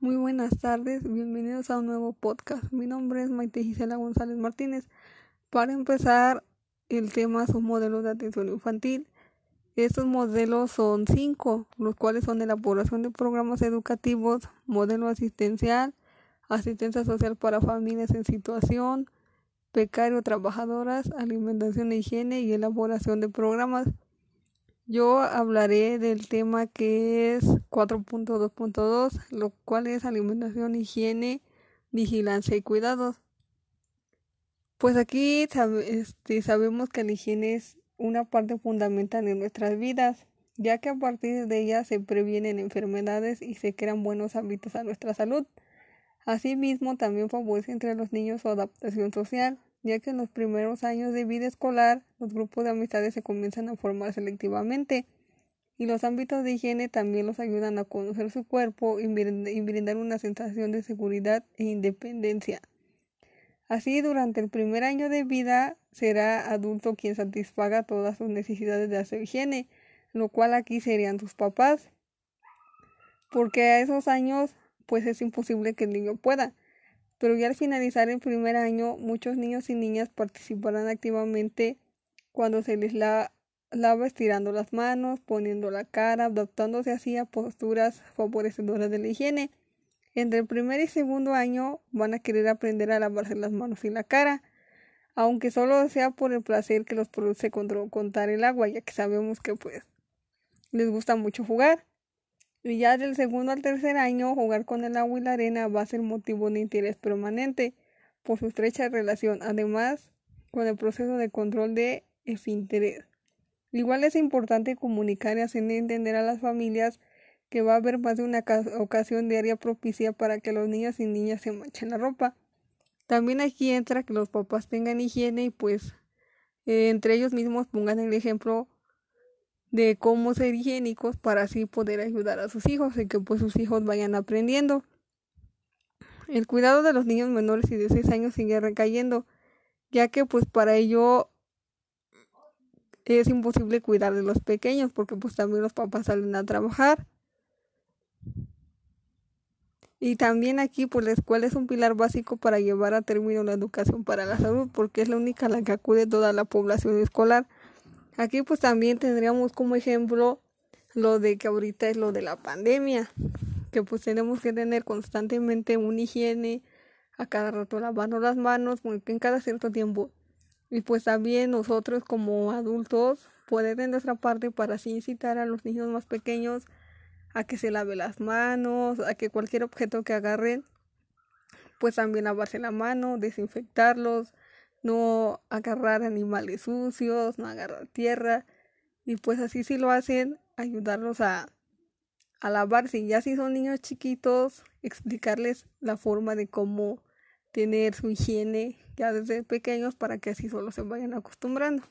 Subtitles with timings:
[0.00, 2.72] Muy buenas tardes, bienvenidos a un nuevo podcast.
[2.72, 4.86] Mi nombre es Maite Gisela González Martínez.
[5.50, 6.44] Para empezar,
[6.88, 9.08] el tema son modelos de atención infantil.
[9.74, 15.92] Estos modelos son cinco, los cuales son elaboración de programas educativos, modelo asistencial,
[16.48, 19.10] asistencia social para familias en situación,
[19.74, 23.88] becario trabajadoras, alimentación e higiene y elaboración de programas.
[24.90, 31.42] Yo hablaré del tema que es 4.2.2, lo cual es alimentación, higiene,
[31.90, 33.20] vigilancia y cuidados.
[34.78, 35.46] Pues aquí
[35.86, 40.94] este, sabemos que la higiene es una parte fundamental en nuestras vidas, ya que a
[40.94, 45.46] partir de ella se previenen enfermedades y se crean buenos hábitos a nuestra salud.
[46.24, 51.12] Asimismo, también favorece entre los niños su adaptación social, ya que en los primeros años
[51.12, 55.06] de vida escolar los grupos de amistades se comienzan a formar selectivamente
[55.78, 60.18] y los ámbitos de higiene también los ayudan a conocer su cuerpo y brindar una
[60.18, 62.60] sensación de seguridad e independencia.
[63.68, 68.98] Así, durante el primer año de vida será adulto quien satisfaga todas sus necesidades de
[68.98, 69.68] hacer higiene,
[70.12, 71.90] lo cual aquí serían sus papás,
[73.30, 74.54] porque a esos años
[74.86, 76.54] pues es imposible que el niño pueda
[77.18, 81.76] pero ya al finalizar el primer año muchos niños y niñas participarán activamente
[82.32, 88.90] cuando se les lava estirando las manos, poniendo la cara, adaptándose así a posturas favorecedoras
[88.90, 89.50] de la higiene.
[90.14, 93.90] Entre el primer y segundo año van a querer aprender a lavarse las manos y
[93.90, 94.42] la cara,
[95.14, 99.40] aunque solo sea por el placer que los produce contar el agua, ya que sabemos
[99.40, 99.82] que pues
[100.70, 101.84] les gusta mucho jugar.
[102.68, 105.80] Y ya del segundo al tercer año, jugar con el agua y la arena va
[105.80, 107.72] a ser motivo de interés permanente
[108.22, 110.12] por su estrecha relación, además
[110.50, 112.04] con el proceso de control de
[112.44, 113.06] interés.
[113.72, 117.00] Igual es importante comunicar y hacer entender a las familias
[117.48, 118.44] que va a haber más de una
[118.78, 122.36] ocasión diaria propicia para que los niños y niñas se manchen la ropa.
[123.06, 125.94] También aquí entra que los papás tengan higiene y pues
[126.66, 128.68] eh, entre ellos mismos pongan el ejemplo
[129.70, 133.56] de cómo ser higiénicos para así poder ayudar a sus hijos y que pues sus
[133.56, 134.84] hijos vayan aprendiendo.
[136.26, 139.26] El cuidado de los niños menores y de 6 años sigue recayendo,
[139.90, 141.30] ya que pues para ello
[143.04, 147.06] es imposible cuidar de los pequeños porque pues también los papás salen a trabajar.
[150.00, 153.52] Y también aquí pues la escuela es un pilar básico para llevar a término la
[153.52, 156.98] educación para la salud porque es la única a la que acude toda la población
[157.00, 157.48] escolar.
[158.18, 160.42] Aquí pues también tendríamos como ejemplo
[160.92, 163.08] lo de que ahorita es lo de la pandemia,
[163.70, 166.64] que pues tenemos que tener constantemente una higiene,
[167.16, 170.10] a cada rato lavando las manos, en cada cierto tiempo.
[170.68, 175.64] Y pues también nosotros como adultos poder de nuestra parte para así incitar a los
[175.64, 176.64] niños más pequeños
[177.34, 180.64] a que se lave las manos, a que cualquier objeto que agarren,
[181.78, 184.34] pues también lavarse la mano, desinfectarlos,
[184.82, 188.46] no agarrar animales sucios, no agarrar tierra.
[189.04, 191.48] Y pues así si lo hacen, ayudarlos a,
[192.40, 192.98] a lavarse.
[192.98, 197.02] Y ya si son niños chiquitos, explicarles la forma de cómo
[197.52, 201.82] tener su higiene ya desde pequeños para que así solo se vayan acostumbrando.